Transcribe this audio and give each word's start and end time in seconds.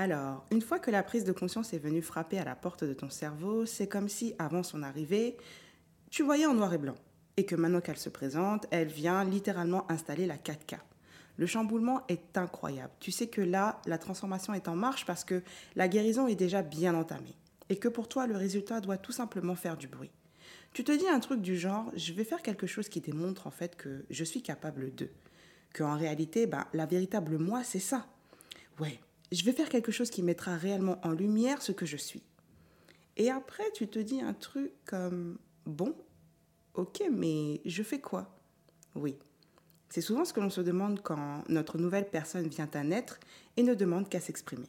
Alors, 0.00 0.46
une 0.50 0.62
fois 0.62 0.78
que 0.78 0.90
la 0.90 1.02
prise 1.02 1.24
de 1.24 1.32
conscience 1.32 1.74
est 1.74 1.78
venue 1.78 2.00
frapper 2.00 2.38
à 2.38 2.44
la 2.46 2.56
porte 2.56 2.84
de 2.84 2.94
ton 2.94 3.10
cerveau, 3.10 3.66
c'est 3.66 3.86
comme 3.86 4.08
si, 4.08 4.34
avant 4.38 4.62
son 4.62 4.82
arrivée, 4.82 5.36
tu 6.08 6.22
voyais 6.22 6.46
en 6.46 6.54
noir 6.54 6.72
et 6.72 6.78
blanc. 6.78 6.94
Et 7.36 7.44
que 7.44 7.54
maintenant 7.54 7.82
qu'elle 7.82 7.98
se 7.98 8.08
présente, 8.08 8.66
elle 8.70 8.88
vient 8.88 9.22
littéralement 9.24 9.84
installer 9.92 10.24
la 10.24 10.38
4K. 10.38 10.78
Le 11.36 11.44
chamboulement 11.44 12.00
est 12.08 12.38
incroyable. 12.38 12.94
Tu 12.98 13.10
sais 13.12 13.26
que 13.26 13.42
là, 13.42 13.82
la 13.84 13.98
transformation 13.98 14.54
est 14.54 14.68
en 14.68 14.74
marche 14.74 15.04
parce 15.04 15.22
que 15.22 15.42
la 15.76 15.86
guérison 15.86 16.26
est 16.28 16.34
déjà 16.34 16.62
bien 16.62 16.94
entamée. 16.94 17.36
Et 17.68 17.76
que 17.76 17.88
pour 17.88 18.08
toi, 18.08 18.26
le 18.26 18.38
résultat 18.38 18.80
doit 18.80 18.96
tout 18.96 19.12
simplement 19.12 19.54
faire 19.54 19.76
du 19.76 19.86
bruit. 19.86 20.10
Tu 20.72 20.82
te 20.82 20.92
dis 20.92 21.08
un 21.08 21.20
truc 21.20 21.42
du 21.42 21.58
genre, 21.58 21.92
je 21.94 22.14
vais 22.14 22.24
faire 22.24 22.40
quelque 22.40 22.66
chose 22.66 22.88
qui 22.88 23.02
démontre 23.02 23.46
en 23.46 23.50
fait 23.50 23.76
que 23.76 24.06
je 24.08 24.24
suis 24.24 24.40
capable 24.40 24.94
de. 24.94 25.10
Que 25.74 25.82
en 25.82 25.98
réalité, 25.98 26.46
ben, 26.46 26.64
la 26.72 26.86
véritable 26.86 27.36
moi, 27.36 27.62
c'est 27.64 27.80
ça. 27.80 28.06
Ouais, 28.78 28.98
je 29.32 29.44
vais 29.44 29.52
faire 29.52 29.68
quelque 29.68 29.92
chose 29.92 30.10
qui 30.10 30.22
mettra 30.22 30.56
réellement 30.56 30.98
en 31.04 31.12
lumière 31.12 31.62
ce 31.62 31.72
que 31.72 31.86
je 31.86 31.96
suis. 31.96 32.22
Et 33.16 33.30
après, 33.30 33.70
tu 33.74 33.88
te 33.88 33.98
dis 33.98 34.20
un 34.20 34.34
truc 34.34 34.72
comme, 34.84 35.38
bon, 35.66 35.94
ok, 36.74 37.02
mais 37.12 37.60
je 37.64 37.82
fais 37.82 38.00
quoi? 38.00 38.38
Oui. 38.94 39.18
C'est 39.88 40.00
souvent 40.00 40.24
ce 40.24 40.32
que 40.32 40.40
l'on 40.40 40.50
se 40.50 40.60
demande 40.60 41.02
quand 41.02 41.42
notre 41.48 41.76
nouvelle 41.78 42.08
personne 42.08 42.48
vient 42.48 42.70
à 42.74 42.84
naître 42.84 43.18
et 43.56 43.62
ne 43.62 43.74
demande 43.74 44.08
qu'à 44.08 44.20
s'exprimer. 44.20 44.68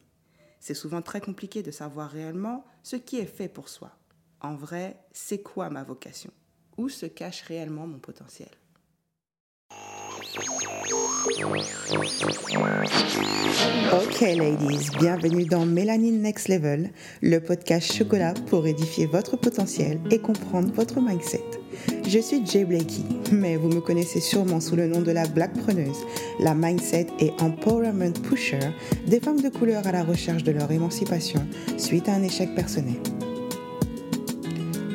C'est 0.60 0.74
souvent 0.74 1.02
très 1.02 1.22
compliqué 1.22 1.64
de 1.64 1.72
savoir 1.72 2.10
réellement 2.10 2.66
ce 2.84 2.96
qui 2.96 3.18
est 3.18 3.26
fait 3.26 3.48
pour 3.48 3.70
soi. 3.70 3.96
En 4.42 4.56
vrai, 4.56 5.00
c'est 5.12 5.42
quoi 5.42 5.70
ma 5.70 5.84
vocation? 5.84 6.32
Où 6.78 6.90
se 6.90 7.06
cache 7.06 7.44
réellement 7.44 7.88
mon 7.88 8.00
potentiel? 8.00 8.50
Ok 13.94 14.22
ladies, 14.22 14.90
bienvenue 15.00 15.46
dans 15.46 15.66
Mélanine 15.66 16.22
Next 16.22 16.48
Level, 16.48 16.90
le 17.22 17.40
podcast 17.40 17.94
chocolat 17.94 18.34
pour 18.48 18.66
édifier 18.66 19.06
votre 19.06 19.38
potentiel 19.38 20.00
et 20.10 20.18
comprendre 20.18 20.74
votre 20.74 21.00
mindset. 21.00 21.44
Je 22.08 22.18
suis 22.18 22.44
Jay 22.46 22.66
Blakey, 22.66 23.04
mais 23.32 23.56
vous 23.56 23.70
me 23.70 23.82
connaissez 23.82 24.20
sûrement 24.20 24.60
sous 24.60 24.76
le 24.76 24.88
nom 24.88 25.02
de 25.02 25.12
la 25.12 25.28
Black 25.28 25.54
Preneuse, 25.60 26.00
la 26.40 26.56
mindset 26.56 27.08
et 27.20 27.32
empowerment 27.40 28.14
pusher 28.14 28.60
des 29.06 29.20
femmes 29.20 29.42
de 29.42 29.50
couleur 29.50 29.86
à 29.86 29.92
la 29.92 30.04
recherche 30.04 30.44
de 30.44 30.52
leur 30.52 30.72
émancipation 30.72 31.46
suite 31.78 32.10
à 32.10 32.14
un 32.14 32.24
échec 32.24 32.56
personnel. 32.56 32.96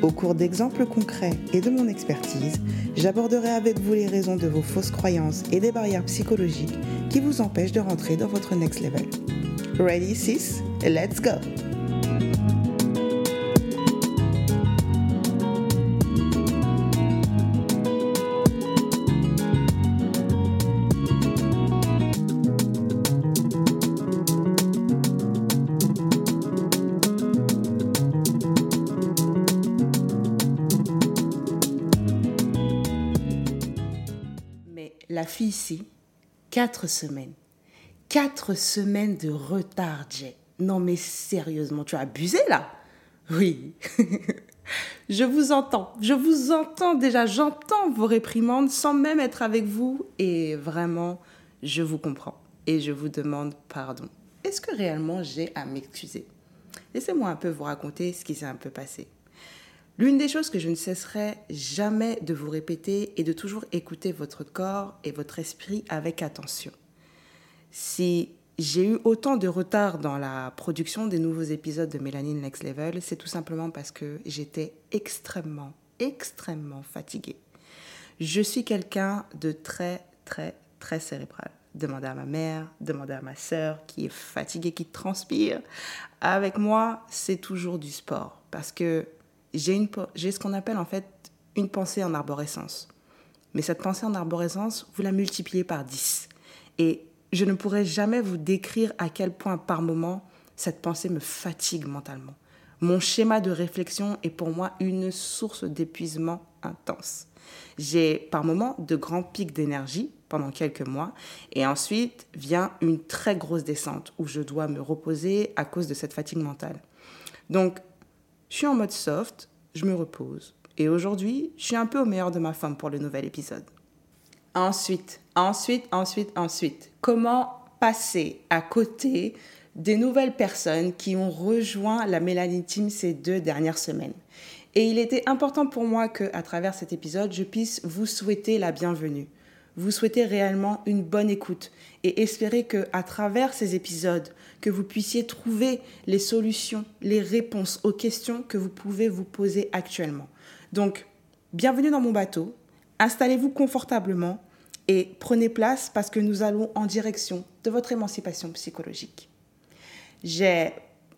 Au 0.06 0.12
cours 0.12 0.36
d'exemples 0.36 0.86
concrets 0.86 1.32
et 1.52 1.60
de 1.60 1.68
mon 1.68 1.88
expertise, 1.88 2.60
j'aborderai 2.94 3.48
avec 3.48 3.80
vous 3.80 3.92
les 3.94 4.06
raisons 4.06 4.36
de 4.36 4.46
vos 4.46 4.62
fausses 4.62 4.92
croyances 4.92 5.42
et 5.50 5.58
des 5.58 5.72
barrières 5.72 6.04
psychologiques 6.04 6.78
qui 7.10 7.18
vous 7.18 7.40
empêchent 7.40 7.72
de 7.72 7.80
rentrer 7.80 8.16
dans 8.16 8.28
votre 8.28 8.54
next 8.54 8.80
level. 8.80 9.04
Ready, 9.80 10.14
sis? 10.14 10.62
Let's 10.84 11.20
go! 11.20 11.32
Fille 35.26 35.48
ici, 35.48 35.84
quatre 36.50 36.88
semaines. 36.88 37.34
Quatre 38.08 38.54
semaines 38.54 39.16
de 39.16 39.30
retard, 39.30 40.06
Jay. 40.08 40.36
Non 40.58 40.78
mais 40.78 40.96
sérieusement, 40.96 41.84
tu 41.84 41.96
as 41.96 42.00
abusé 42.00 42.38
là 42.48 42.70
Oui. 43.30 43.74
je 45.08 45.24
vous 45.24 45.52
entends. 45.52 45.92
Je 46.00 46.14
vous 46.14 46.52
entends 46.52 46.94
déjà. 46.94 47.26
J'entends 47.26 47.90
vos 47.90 48.06
réprimandes 48.06 48.70
sans 48.70 48.94
même 48.94 49.20
être 49.20 49.42
avec 49.42 49.64
vous. 49.64 50.06
Et 50.18 50.56
vraiment, 50.56 51.20
je 51.62 51.82
vous 51.82 51.98
comprends. 51.98 52.40
Et 52.66 52.80
je 52.80 52.92
vous 52.92 53.08
demande 53.08 53.54
pardon. 53.68 54.08
Est-ce 54.44 54.60
que 54.60 54.74
réellement 54.74 55.22
j'ai 55.22 55.50
à 55.54 55.66
m'excuser 55.66 56.26
Laissez-moi 56.94 57.28
un 57.28 57.36
peu 57.36 57.50
vous 57.50 57.64
raconter 57.64 58.12
ce 58.12 58.24
qui 58.24 58.34
s'est 58.34 58.46
un 58.46 58.54
peu 58.54 58.70
passé. 58.70 59.08
L'une 59.98 60.18
des 60.18 60.28
choses 60.28 60.50
que 60.50 60.58
je 60.58 60.68
ne 60.68 60.74
cesserai 60.74 61.38
jamais 61.48 62.18
de 62.20 62.34
vous 62.34 62.50
répéter 62.50 63.18
est 63.18 63.24
de 63.24 63.32
toujours 63.32 63.64
écouter 63.72 64.12
votre 64.12 64.44
corps 64.44 64.98
et 65.04 65.10
votre 65.10 65.38
esprit 65.38 65.84
avec 65.88 66.20
attention. 66.20 66.70
Si 67.70 68.32
j'ai 68.58 68.86
eu 68.86 68.98
autant 69.04 69.38
de 69.38 69.48
retard 69.48 69.98
dans 69.98 70.18
la 70.18 70.52
production 70.54 71.06
des 71.06 71.18
nouveaux 71.18 71.42
épisodes 71.42 71.88
de 71.88 71.98
Mélanine 71.98 72.42
Next 72.42 72.62
Level, 72.62 73.00
c'est 73.00 73.16
tout 73.16 73.26
simplement 73.26 73.70
parce 73.70 73.90
que 73.90 74.20
j'étais 74.26 74.74
extrêmement, 74.92 75.72
extrêmement 75.98 76.82
fatiguée. 76.82 77.36
Je 78.20 78.42
suis 78.42 78.64
quelqu'un 78.64 79.24
de 79.40 79.52
très, 79.52 80.04
très, 80.26 80.56
très 80.78 81.00
cérébral. 81.00 81.50
Demandez 81.74 82.06
à 82.06 82.14
ma 82.14 82.26
mère, 82.26 82.70
demandez 82.82 83.14
à 83.14 83.22
ma 83.22 83.34
sœur 83.34 83.84
qui 83.86 84.06
est 84.06 84.12
fatiguée, 84.12 84.72
qui 84.72 84.84
transpire. 84.84 85.60
Avec 86.20 86.58
moi, 86.58 87.02
c'est 87.08 87.36
toujours 87.38 87.78
du 87.78 87.90
sport 87.90 88.42
parce 88.50 88.72
que 88.72 89.06
j'ai 89.56 90.32
ce 90.32 90.38
qu'on 90.38 90.52
appelle 90.52 90.78
en 90.78 90.84
fait 90.84 91.06
une 91.56 91.68
pensée 91.68 92.04
en 92.04 92.14
arborescence. 92.14 92.88
Mais 93.54 93.62
cette 93.62 93.82
pensée 93.82 94.04
en 94.04 94.14
arborescence, 94.14 94.86
vous 94.94 95.02
la 95.02 95.12
multipliez 95.12 95.64
par 95.64 95.84
10. 95.84 96.28
Et 96.78 97.06
je 97.32 97.44
ne 97.44 97.54
pourrais 97.54 97.84
jamais 97.84 98.20
vous 98.20 98.36
décrire 98.36 98.92
à 98.98 99.08
quel 99.08 99.32
point 99.32 99.56
par 99.58 99.82
moment 99.82 100.28
cette 100.56 100.82
pensée 100.82 101.08
me 101.08 101.20
fatigue 101.20 101.86
mentalement. 101.86 102.34
Mon 102.80 103.00
schéma 103.00 103.40
de 103.40 103.50
réflexion 103.50 104.18
est 104.22 104.30
pour 104.30 104.50
moi 104.50 104.72
une 104.80 105.10
source 105.10 105.64
d'épuisement 105.64 106.42
intense. 106.62 107.26
J'ai 107.78 108.18
par 108.30 108.44
moments 108.44 108.76
de 108.78 108.96
grands 108.96 109.22
pics 109.22 109.52
d'énergie 109.52 110.10
pendant 110.28 110.50
quelques 110.50 110.86
mois 110.86 111.14
et 111.52 111.66
ensuite 111.66 112.26
vient 112.34 112.72
une 112.82 113.02
très 113.02 113.36
grosse 113.36 113.64
descente 113.64 114.12
où 114.18 114.26
je 114.26 114.40
dois 114.40 114.68
me 114.68 114.80
reposer 114.80 115.52
à 115.56 115.64
cause 115.64 115.86
de 115.86 115.94
cette 115.94 116.12
fatigue 116.12 116.38
mentale. 116.38 116.80
Donc 117.48 117.78
je 118.48 118.56
suis 118.56 118.66
en 118.66 118.74
mode 118.74 118.92
soft, 118.92 119.48
je 119.74 119.84
me 119.84 119.94
repose. 119.94 120.54
Et 120.78 120.88
aujourd'hui, 120.88 121.52
je 121.56 121.64
suis 121.64 121.76
un 121.76 121.86
peu 121.86 122.00
au 122.00 122.04
meilleur 122.04 122.30
de 122.30 122.38
ma 122.38 122.52
femme 122.52 122.76
pour 122.76 122.90
le 122.90 122.98
nouvel 122.98 123.24
épisode. 123.24 123.64
Ensuite, 124.54 125.20
ensuite, 125.34 125.84
ensuite, 125.92 126.30
ensuite, 126.36 126.92
comment 127.00 127.60
passer 127.80 128.40
à 128.50 128.60
côté 128.60 129.34
des 129.74 129.96
nouvelles 129.96 130.34
personnes 130.34 130.94
qui 130.94 131.16
ont 131.16 131.30
rejoint 131.30 132.06
la 132.06 132.20
Mélanie 132.20 132.64
Team 132.64 132.88
ces 132.88 133.14
deux 133.14 133.40
dernières 133.40 133.78
semaines? 133.78 134.14
Et 134.74 134.86
il 134.86 134.98
était 134.98 135.22
important 135.26 135.66
pour 135.66 135.84
moi 135.84 136.08
que, 136.08 136.24
à 136.32 136.42
travers 136.42 136.74
cet 136.74 136.92
épisode, 136.92 137.32
je 137.32 137.42
puisse 137.42 137.80
vous 137.84 138.06
souhaiter 138.06 138.58
la 138.58 138.72
bienvenue 138.72 139.28
vous 139.76 139.90
souhaitez 139.90 140.24
réellement 140.24 140.82
une 140.86 141.02
bonne 141.02 141.30
écoute 141.30 141.70
et 142.02 142.22
espérer 142.22 142.64
que 142.64 142.86
à 142.92 143.02
travers 143.02 143.52
ces 143.52 143.74
épisodes 143.74 144.28
que 144.60 144.70
vous 144.70 144.84
puissiez 144.84 145.26
trouver 145.26 145.80
les 146.06 146.18
solutions, 146.18 146.84
les 147.02 147.20
réponses 147.20 147.80
aux 147.84 147.92
questions 147.92 148.42
que 148.42 148.56
vous 148.56 148.70
pouvez 148.70 149.08
vous 149.08 149.24
poser 149.24 149.68
actuellement. 149.72 150.28
Donc, 150.72 151.06
bienvenue 151.52 151.90
dans 151.90 152.00
mon 152.00 152.12
bateau. 152.12 152.54
Installez-vous 152.98 153.50
confortablement 153.50 154.42
et 154.88 155.10
prenez 155.20 155.48
place 155.48 155.90
parce 155.92 156.10
que 156.10 156.20
nous 156.20 156.42
allons 156.42 156.70
en 156.74 156.86
direction 156.86 157.44
de 157.64 157.70
votre 157.70 157.92
émancipation 157.92 158.50
psychologique. 158.50 159.28
J'ai 160.24 160.72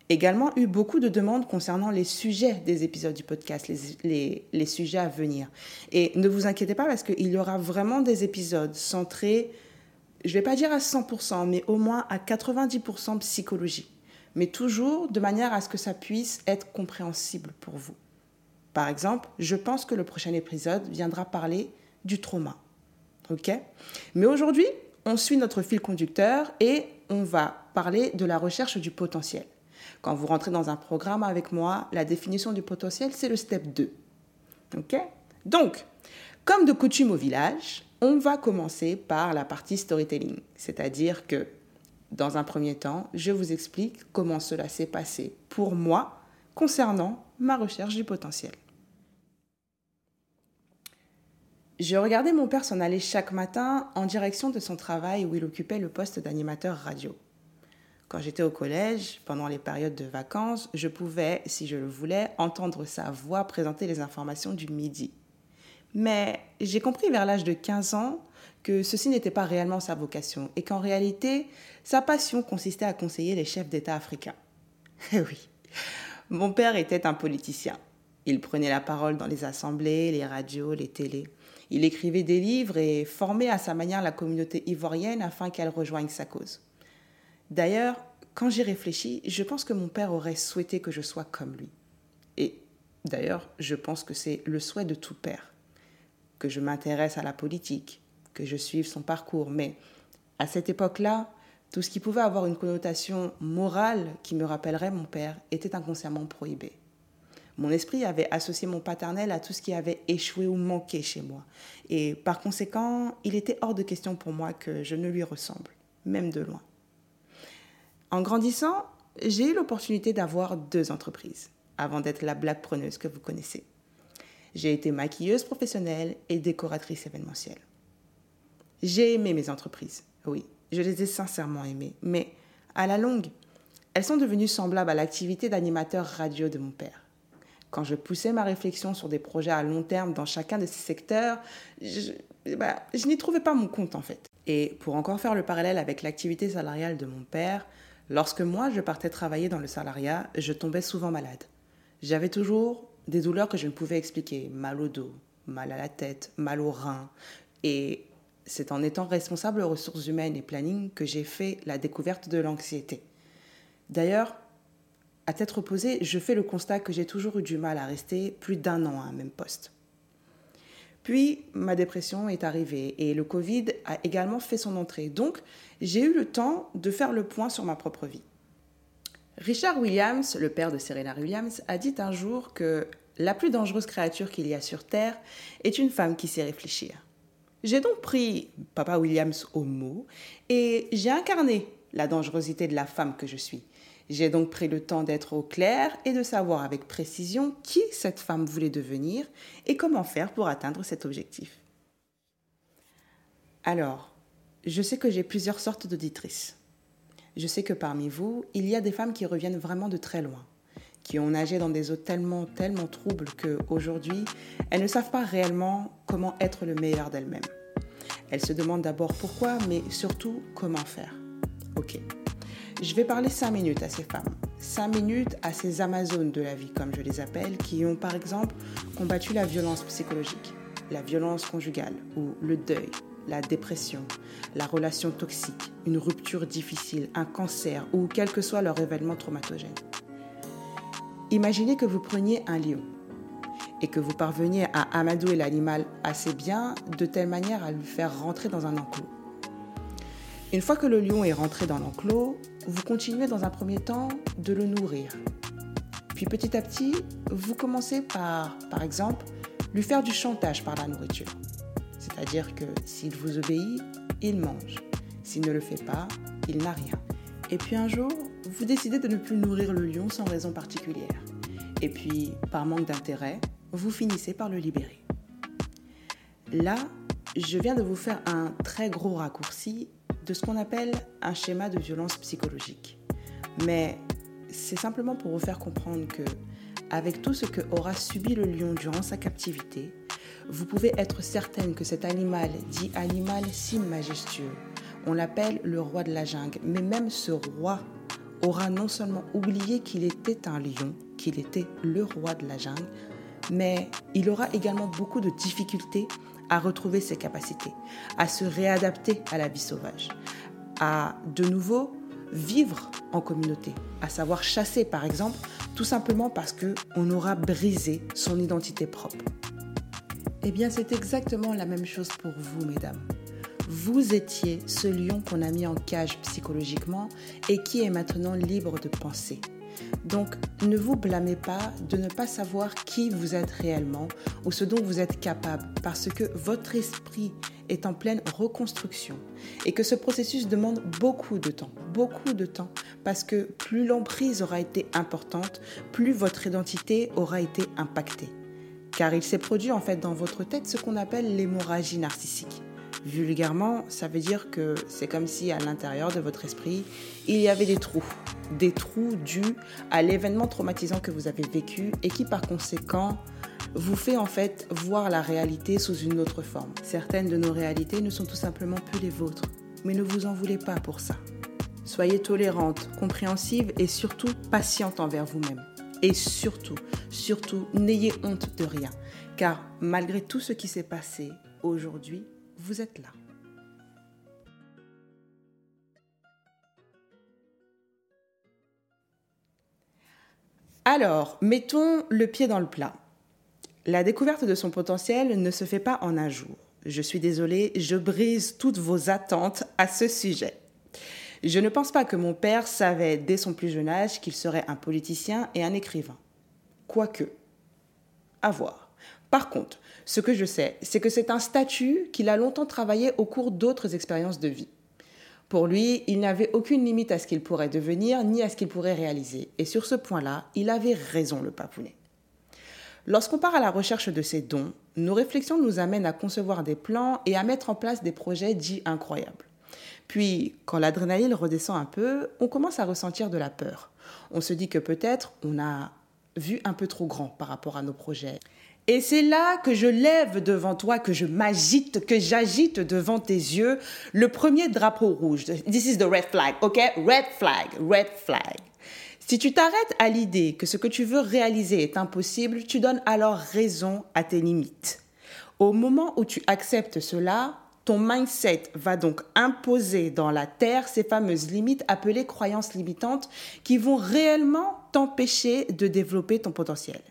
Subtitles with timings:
[0.09, 5.07] également eu beaucoup de demandes concernant les sujets des épisodes du podcast, les, sujets à
[5.07, 5.47] venir.
[5.91, 9.51] Et ne vous inquiétez pas parce qu'il y aura vraiment des épisodes centrés,
[10.25, 13.89] je ne vais pas dire à 100%, mais au moins à 90% psychologie.
[14.35, 17.95] Mais toujours de manière à ce que ça puisse être compréhensible pour vous.
[18.73, 21.69] Par exemple, je pense que le prochain épisode viendra parler
[22.03, 22.57] du trauma.
[23.29, 23.51] OK?
[24.15, 24.65] Mais aujourd'hui,
[25.05, 29.45] on suit notre fil conducteur et on va parler de la recherche du potentiel.
[30.01, 33.73] Quand vous rentrez dans un programme avec moi, la définition du potentiel, c'est le step
[33.73, 33.91] 2.
[34.77, 34.95] OK?
[35.45, 35.85] Donc,
[36.45, 40.39] comme de coutume au village, on va commencer par la partie storytelling.
[40.55, 41.47] C'est-à-dire que,
[42.11, 46.21] dans un premier temps, je vous explique comment cela s'est passé pour moi
[46.55, 48.51] concernant ma recherche du potentiel.
[51.79, 55.45] Je regardais mon père s'en aller chaque matin en direction de son travail où il
[55.45, 57.15] occupait le poste d'animateur radio.
[58.09, 62.31] Quand j'étais au collège, pendant les périodes de vacances, je pouvais, si je le voulais,
[62.39, 65.11] entendre sa voix présenter les informations du midi.
[65.93, 68.19] Mais j'ai compris vers l'âge de 15 ans
[68.63, 71.47] que ceci n'était pas réellement sa vocation et qu'en réalité,
[71.83, 74.35] sa passion consistait à conseiller les chefs d'État africains.
[75.13, 75.47] Eh oui,
[76.29, 77.77] mon père était un politicien.
[78.25, 81.27] Il prenait la parole dans les assemblées, les radios, les télés.
[81.69, 86.09] Il écrivait des livres et formait à sa manière la communauté ivoirienne afin qu'elle rejoigne
[86.09, 86.59] sa cause.
[87.49, 87.95] D'ailleurs,
[88.35, 91.69] quand j'y réfléchis, je pense que mon père aurait souhaité que je sois comme lui.
[92.37, 92.61] Et
[93.05, 95.53] d'ailleurs, je pense que c'est le souhait de tout père,
[96.37, 98.01] que je m'intéresse à la politique,
[98.33, 99.49] que je suive son parcours.
[99.49, 99.75] Mais
[100.37, 101.31] à cette époque-là,
[101.71, 106.25] tout ce qui pouvait avoir une connotation morale qui me rappellerait mon père était inconsciemment
[106.25, 106.71] prohibé.
[107.57, 111.21] Mon esprit avait associé mon paternel à tout ce qui avait échoué ou manqué chez
[111.21, 111.43] moi.
[111.89, 115.71] Et par conséquent, il était hors de question pour moi que je ne lui ressemble,
[116.05, 116.61] même de loin.
[118.11, 118.85] En grandissant,
[119.23, 123.63] j'ai eu l'opportunité d'avoir deux entreprises avant d'être la blague preneuse que vous connaissez.
[124.55, 127.59] J'ai été maquilleuse professionnelle et décoratrice événementielle.
[128.81, 132.29] J'ai aimé mes entreprises, oui, je les ai sincèrement aimées, mais
[132.73, 133.27] à la longue,
[133.93, 137.03] elles sont devenues semblables à l'activité d'animateur radio de mon père.
[137.69, 140.79] Quand je poussais ma réflexion sur des projets à long terme dans chacun de ces
[140.79, 141.39] secteurs,
[141.81, 142.13] je,
[142.55, 144.27] bah, je n'y trouvais pas mon compte en fait.
[144.47, 147.67] Et pour encore faire le parallèle avec l'activité salariale de mon père,
[148.09, 151.43] lorsque moi je partais travailler dans le salariat, je tombais souvent malade.
[152.01, 155.13] J'avais toujours des douleurs que je ne pouvais expliquer, mal au dos,
[155.47, 157.09] mal à la tête, mal au rein.
[157.63, 158.05] Et
[158.45, 163.01] c'est en étant responsable ressources humaines et planning que j'ai fait la découverte de l'anxiété.
[163.89, 164.35] D'ailleurs,
[165.27, 168.31] à tête reposée, je fais le constat que j'ai toujours eu du mal à rester
[168.31, 169.71] plus d'un an à un même poste.
[171.09, 175.09] Puis, ma dépression est arrivée et le Covid a également fait son entrée.
[175.09, 175.39] Donc,
[175.81, 178.21] j'ai eu le temps de faire le point sur ma propre vie.
[179.39, 182.85] Richard Williams, le père de Serena Williams, a dit un jour que
[183.17, 185.17] la plus dangereuse créature qu'il y a sur Terre
[185.63, 187.03] est une femme qui sait réfléchir.
[187.63, 190.05] J'ai donc pris Papa Williams au mot
[190.47, 193.63] et j'ai incarné la dangerosité de la femme que je suis.
[194.09, 198.19] J'ai donc pris le temps d'être au clair et de savoir avec précision qui cette
[198.19, 199.25] femme voulait devenir
[199.67, 201.59] et comment faire pour atteindre cet objectif.
[203.63, 204.15] Alors,
[204.65, 206.57] je sais que j'ai plusieurs sortes d'auditrices.
[207.37, 210.21] Je sais que parmi vous, il y a des femmes qui reviennent vraiment de très
[210.21, 210.45] loin
[211.09, 214.25] qui ont nagé dans des eaux tellement, tellement troubles qu'aujourd'hui,
[214.69, 217.41] elles ne savent pas réellement comment être le meilleur d'elles-mêmes.
[218.29, 221.15] Elles se demandent d'abord pourquoi, mais surtout comment faire.
[221.75, 221.99] Ok.
[222.81, 224.33] Je vais parler cinq minutes à ces femmes.
[224.57, 228.15] Cinq minutes à ces Amazones de la vie, comme je les appelle, qui ont par
[228.15, 228.55] exemple
[228.95, 230.53] combattu la violence psychologique,
[230.89, 232.89] la violence conjugale ou le deuil,
[233.27, 233.99] la dépression,
[234.55, 239.75] la relation toxique, une rupture difficile, un cancer ou quel que soit leur événement traumatogène.
[241.31, 242.81] Imaginez que vous preniez un lion
[243.81, 248.21] et que vous parveniez à amadouer l'animal assez bien de telle manière à le faire
[248.21, 249.05] rentrer dans un enclos.
[250.51, 252.35] Une fois que le lion est rentré dans l'enclos,
[252.69, 255.11] vous continuez dans un premier temps de le nourrir.
[256.09, 256.93] Puis petit à petit,
[257.31, 259.25] vous commencez par, par exemple,
[259.73, 261.27] lui faire du chantage par la nourriture.
[261.97, 263.81] C'est-à-dire que s'il vous obéit,
[264.21, 264.75] il mange.
[265.23, 266.07] S'il ne le fait pas,
[266.47, 266.99] il n'a rien.
[267.49, 268.11] Et puis un jour,
[268.45, 271.23] vous décidez de ne plus nourrir le lion sans raison particulière.
[271.81, 273.39] Et puis, par manque d'intérêt,
[273.71, 275.03] vous finissez par le libérer.
[276.51, 276.75] Là,
[277.35, 279.87] je viens de vous faire un très gros raccourci
[280.29, 280.91] de ce qu'on appelle
[281.23, 282.99] un schéma de violence psychologique.
[283.65, 283.97] Mais
[284.47, 286.21] c'est simplement pour vous faire comprendre que,
[286.91, 289.91] avec tout ce que aura subi le lion durant sa captivité,
[290.47, 294.51] vous pouvez être certaine que cet animal, dit animal si majestueux,
[295.07, 296.59] on l'appelle le roi de la jungle.
[296.63, 297.79] Mais même ce roi
[298.45, 302.85] aura non seulement oublié qu'il était un lion, qu'il était le roi de la jungle,
[303.51, 306.07] mais il aura également beaucoup de difficultés
[306.49, 307.73] à retrouver ses capacités,
[308.17, 310.09] à se réadapter à la vie sauvage,
[310.79, 311.93] à de nouveau
[312.31, 315.37] vivre en communauté, à savoir chasser par exemple,
[315.75, 319.25] tout simplement parce que on aura brisé son identité propre.
[320.43, 322.99] Eh bien, c'est exactement la même chose pour vous, mesdames
[323.69, 327.07] vous étiez ce lion qu'on a mis en cage psychologiquement
[327.49, 329.39] et qui est maintenant libre de penser.
[330.05, 334.07] Donc ne vous blâmez pas de ne pas savoir qui vous êtes réellement
[334.45, 337.31] ou ce dont vous êtes capable parce que votre esprit
[337.69, 339.17] est en pleine reconstruction
[339.65, 342.71] et que ce processus demande beaucoup de temps, beaucoup de temps
[343.03, 348.29] parce que plus l'emprise aura été importante, plus votre identité aura été impactée.
[348.97, 352.63] Car il s'est produit en fait dans votre tête ce qu'on appelle l'hémorragie narcissique
[353.05, 356.83] Vulgairement, ça veut dire que c'est comme si à l'intérieur de votre esprit,
[357.27, 358.03] il y avait des trous.
[358.57, 359.55] Des trous dus
[359.91, 363.17] à l'événement traumatisant que vous avez vécu et qui par conséquent
[363.75, 366.73] vous fait en fait voir la réalité sous une autre forme.
[366.81, 369.43] Certaines de nos réalités ne sont tout simplement plus les vôtres,
[369.85, 371.15] mais ne vous en voulez pas pour ça.
[371.85, 375.63] Soyez tolérante, compréhensive et surtout patiente envers vous-même.
[376.01, 376.75] Et surtout,
[377.09, 378.89] surtout, n'ayez honte de rien,
[379.37, 381.29] car malgré tout ce qui s'est passé,
[381.61, 382.25] aujourd'hui,
[382.57, 383.18] vous êtes là.
[390.91, 392.95] Alors, mettons le pied dans le plat.
[393.85, 396.57] La découverte de son potentiel ne se fait pas en un jour.
[396.83, 400.55] Je suis désolée, je brise toutes vos attentes à ce sujet.
[401.43, 404.65] Je ne pense pas que mon père savait dès son plus jeune âge qu'il serait
[404.67, 406.17] un politicien et un écrivain.
[406.87, 407.25] Quoique.
[408.41, 408.89] À voir.
[409.29, 413.11] Par contre, ce que je sais, c'est que c'est un statut qu'il a longtemps travaillé
[413.19, 414.69] au cours d'autres expériences de vie.
[415.49, 418.67] Pour lui, il n'avait aucune limite à ce qu'il pourrait devenir ni à ce qu'il
[418.67, 419.49] pourrait réaliser.
[419.57, 421.95] Et sur ce point-là, il avait raison, le papounet.
[423.07, 426.75] Lorsqu'on part à la recherche de ces dons, nos réflexions nous amènent à concevoir des
[426.75, 429.45] plans et à mettre en place des projets dits incroyables.
[430.07, 433.89] Puis, quand l'adrénaline redescend un peu, on commence à ressentir de la peur.
[434.29, 435.91] On se dit que peut-être on a
[436.37, 438.39] vu un peu trop grand par rapport à nos projets.
[438.91, 443.35] Et c'est là que je lève devant toi, que je m'agite, que j'agite devant tes
[443.35, 443.77] yeux
[444.13, 445.45] le premier drapeau rouge.
[445.45, 446.79] This is the red flag, ok?
[446.97, 448.55] Red flag, red flag.
[449.19, 452.99] Si tu t'arrêtes à l'idée que ce que tu veux réaliser est impossible, tu donnes
[453.05, 455.03] alors raison à tes limites.
[455.59, 461.03] Au moment où tu acceptes cela, ton mindset va donc imposer dans la terre ces
[461.03, 463.29] fameuses limites appelées croyances limitantes
[463.63, 467.01] qui vont réellement t'empêcher de développer ton potentiel.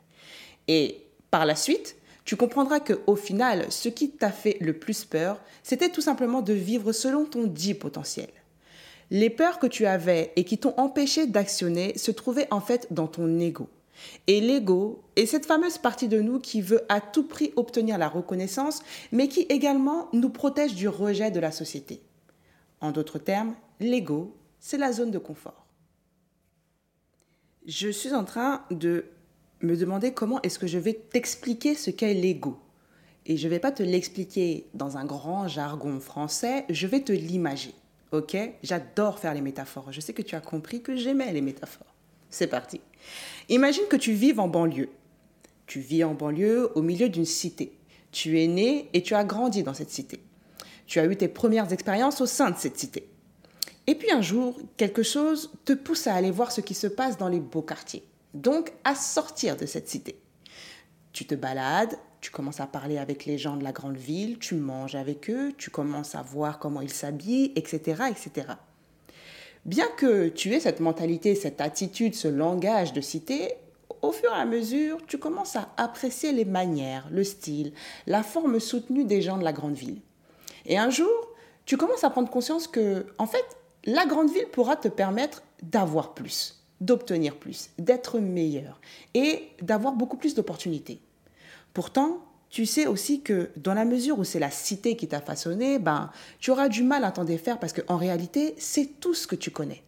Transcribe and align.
Et 0.67 1.05
par 1.31 1.47
la 1.47 1.57
suite, 1.57 1.97
tu 2.25 2.37
comprendras 2.37 2.81
que 2.81 3.01
au 3.07 3.17
final, 3.17 3.67
ce 3.71 3.89
qui 3.89 4.11
t'a 4.11 4.31
fait 4.31 4.59
le 4.61 4.75
plus 4.75 5.05
peur, 5.05 5.41
c'était 5.63 5.89
tout 5.89 6.01
simplement 6.01 6.43
de 6.43 6.53
vivre 6.53 6.93
selon 6.93 7.25
ton 7.25 7.45
dit 7.45 7.75
potentiel. 7.75 8.29
Les 9.11 9.31
peurs 9.31 9.59
que 9.59 9.67
tu 9.67 9.87
avais 9.87 10.33
et 10.37 10.45
qui 10.45 10.59
t'ont 10.59 10.75
empêché 10.77 11.27
d'actionner 11.27 11.97
se 11.97 12.11
trouvaient 12.11 12.49
en 12.51 12.61
fait 12.61 12.87
dans 12.91 13.07
ton 13.07 13.41
ego. 13.41 13.69
Et 14.27 14.41
l'ego 14.41 15.03
est 15.17 15.27
cette 15.27 15.47
fameuse 15.47 15.79
partie 15.79 16.09
de 16.09 16.21
nous 16.21 16.39
qui 16.39 16.61
veut 16.61 16.83
à 16.89 17.01
tout 17.01 17.27
prix 17.27 17.53
obtenir 17.57 17.99
la 17.99 18.09
reconnaissance, 18.09 18.81
mais 19.11 19.29
qui 19.29 19.47
également 19.49 20.09
nous 20.13 20.29
protège 20.31 20.75
du 20.75 20.89
rejet 20.89 21.31
de 21.31 21.41
la 21.41 21.51
société. 21.51 22.03
En 22.81 22.91
d'autres 22.91 23.19
termes, 23.19 23.55
l'ego, 23.81 24.37
c'est 24.61 24.79
la 24.79 24.93
zone 24.93 25.11
de 25.11 25.19
confort. 25.19 25.67
Je 27.67 27.89
suis 27.89 28.13
en 28.13 28.25
train 28.25 28.65
de 28.71 29.07
me 29.61 29.77
demander 29.77 30.13
comment 30.13 30.41
est-ce 30.43 30.59
que 30.59 30.67
je 30.67 30.79
vais 30.79 30.95
t'expliquer 30.95 31.75
ce 31.75 31.91
qu'est 31.91 32.15
l'ego. 32.15 32.59
Et 33.27 33.37
je 33.37 33.47
ne 33.47 33.51
vais 33.51 33.59
pas 33.59 33.73
te 33.73 33.83
l'expliquer 33.83 34.67
dans 34.75 34.97
un 34.97 35.05
grand 35.05 35.49
jargon 35.49 36.01
français, 36.01 36.65
je 36.71 36.87
vais 36.87 37.01
te 37.01 37.13
l'imager. 37.13 37.75
Ok? 38.13 38.37
J'adore 38.63 39.19
faire 39.19 39.35
les 39.35 39.43
métaphores. 39.43 39.93
Je 39.93 40.01
sais 40.01 40.15
que 40.15 40.23
tu 40.23 40.35
as 40.35 40.41
compris 40.41 40.81
que 40.81 40.97
j'aimais 40.97 41.33
les 41.33 41.43
métaphores. 41.43 41.95
C'est 42.31 42.47
parti. 42.47 42.81
Imagine 43.49 43.85
que 43.91 43.97
tu 43.97 44.13
vives 44.13 44.41
en 44.41 44.49
banlieue. 44.49 44.89
Tu 45.67 45.81
vis 45.81 46.05
en 46.05 46.15
banlieue 46.15 46.71
au 46.75 46.81
milieu 46.81 47.11
d'une 47.11 47.27
cité. 47.27 47.73
Tu 48.11 48.41
es 48.41 48.47
né 48.47 48.89
et 48.95 49.03
tu 49.03 49.15
as 49.15 49.25
grandi 49.25 49.63
dans 49.63 49.75
cette 49.75 49.91
cité. 49.91 50.21
Tu 50.87 50.99
as 50.99 51.05
eu 51.05 51.17
tes 51.17 51.29
premières 51.29 51.71
expériences 51.71 52.23
au 52.23 52.27
sein 52.27 52.51
de 52.51 52.57
cette 52.57 52.79
cité. 52.79 53.07
Et 53.87 53.95
puis 53.95 54.11
un 54.11 54.23
jour, 54.23 54.59
quelque 54.79 55.03
chose 55.03 55.51
te 55.67 55.75
pousse 55.75 56.07
à 56.07 56.15
aller 56.15 56.31
voir 56.31 56.51
ce 56.51 56.63
qui 56.63 56.75
se 56.75 56.87
passe 56.87 57.19
dans 57.19 57.29
les 57.29 57.41
beaux 57.41 57.63
quartiers 57.63 58.05
donc 58.39 58.73
à 58.85 58.95
sortir 58.95 59.57
de 59.57 59.67
cette 59.67 59.89
cité. 59.89 60.21
Tu 61.13 61.27
te 61.27 61.35
balades, 61.35 61.99
tu 62.21 62.31
commences 62.31 62.61
à 62.61 62.67
parler 62.67 62.99
avec 62.99 63.27
les 63.27 63.37
gens 63.37 63.57
de 63.57 63.65
la 63.65 63.73
grande 63.73 63.97
ville, 63.97 64.39
tu 64.39 64.55
manges 64.55 64.95
avec 64.95 65.29
eux, 65.29 65.53
tu 65.59 65.71
commences 65.71 66.15
à 66.15 66.23
voir 66.23 66.59
comment 66.59 66.81
ils 66.81 66.93
s'habillent, 66.93 67.53
etc., 67.57 68.05
etc. 68.11 68.53
Bien 69.65 69.87
que 69.97 70.29
tu 70.29 70.55
aies 70.55 70.61
cette 70.61 70.81
mentalité, 70.81 71.35
cette 71.35 71.61
attitude, 71.61 72.15
ce 72.15 72.29
langage 72.29 72.93
de 72.93 73.01
cité, 73.01 73.55
au 74.03 74.13
fur 74.13 74.31
et 74.31 74.41
à 74.41 74.45
mesure, 74.45 74.99
tu 75.07 75.19
commences 75.19 75.57
à 75.57 75.73
apprécier 75.77 76.33
les 76.33 76.45
manières, 76.45 77.09
le 77.11 77.25
style, 77.25 77.73
la 78.07 78.23
forme 78.23 78.61
soutenue 78.61 79.05
des 79.05 79.21
gens 79.21 79.39
de 79.39 79.45
la 79.45 79.53
grande 79.53 79.75
ville. 79.75 80.01
Et 80.67 80.79
un 80.79 80.91
jour, 80.91 81.11
tu 81.65 81.77
commences 81.77 82.05
à 82.05 82.11
prendre 82.11 82.31
conscience 82.31 82.69
que, 82.69 83.07
en 83.19 83.27
fait, 83.27 83.45
la 83.85 84.07
grande 84.07 84.31
ville 84.31 84.47
pourra 84.53 84.77
te 84.77 84.89
permettre 84.89 85.43
d'avoir 85.63 86.15
plus 86.15 86.58
d'obtenir 86.81 87.37
plus, 87.37 87.71
d'être 87.79 88.19
meilleur 88.19 88.81
et 89.15 89.49
d'avoir 89.63 89.95
beaucoup 89.95 90.17
plus 90.17 90.35
d'opportunités. 90.35 91.01
Pourtant, 91.75 92.25
tu 92.51 92.67
sais 92.67 92.87
aussi 92.87 93.21
que 93.21 93.51
dans 93.57 93.75
la 93.75 93.85
mesure 93.85 94.19
où 94.19 94.25
c'est 94.25 94.39
la 94.39 94.51
cité 94.51 94.97
qui 94.97 95.07
t'a 95.07 95.21
façonné, 95.21 95.79
ben, 95.79 96.11
tu 96.39 96.51
auras 96.51 96.69
du 96.69 96.83
mal 96.83 97.05
à 97.05 97.13
t'en 97.13 97.25
défaire 97.25 97.59
parce 97.59 97.73
qu'en 97.73 97.97
réalité, 97.97 98.55
c'est 98.59 99.01
tout 99.01 99.15
ce 99.15 99.27
que 99.27 99.37
tu 99.37 99.51
connais. 99.51 99.83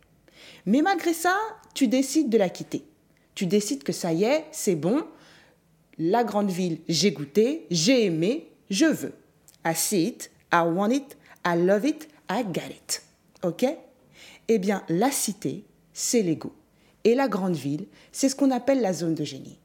Mais 0.67 0.83
malgré 0.83 1.15
ça, 1.15 1.37
tu 1.75 1.89
décides 1.89 2.29
de 2.29 2.39
la 2.39 2.51
quitter. 2.51 2.85
Tu 3.35 3.47
décides 3.47 3.83
que 3.83 3.93
ça 3.93 4.13
y 4.13 4.25
est, 4.25 4.45
c'est 4.53 4.75
bon, 4.75 5.05
la 5.99 6.25
grande 6.25 6.51
ville, 6.51 6.81
j'ai 6.89 7.13
goûté, 7.13 7.67
j'ai 7.71 8.05
aimé, 8.07 8.51
je 8.69 8.87
veux. 8.87 9.15
I 9.65 9.75
see 9.75 10.07
it, 10.07 10.31
I 10.53 10.63
want 10.67 10.91
it, 10.91 11.17
I 11.47 11.57
love 11.57 11.87
it, 11.87 12.09
I 12.31 12.45
get 12.53 12.71
it. 12.71 13.03
OK? 13.43 13.65
Eh 14.49 14.59
bien, 14.59 14.83
la 14.89 15.11
cité, 15.11 15.65
c'est 15.93 16.23
l'ego. 16.23 16.53
Et 17.04 17.14
la 17.14 17.28
grande 17.28 17.57
ville, 17.57 17.87
c'est 18.12 18.28
ce 18.28 18.37
qu'on 18.37 18.50
appelle 18.50 18.80
la 18.80 18.92
zone 18.92 19.14
de 19.14 19.25
génie. 19.25 19.59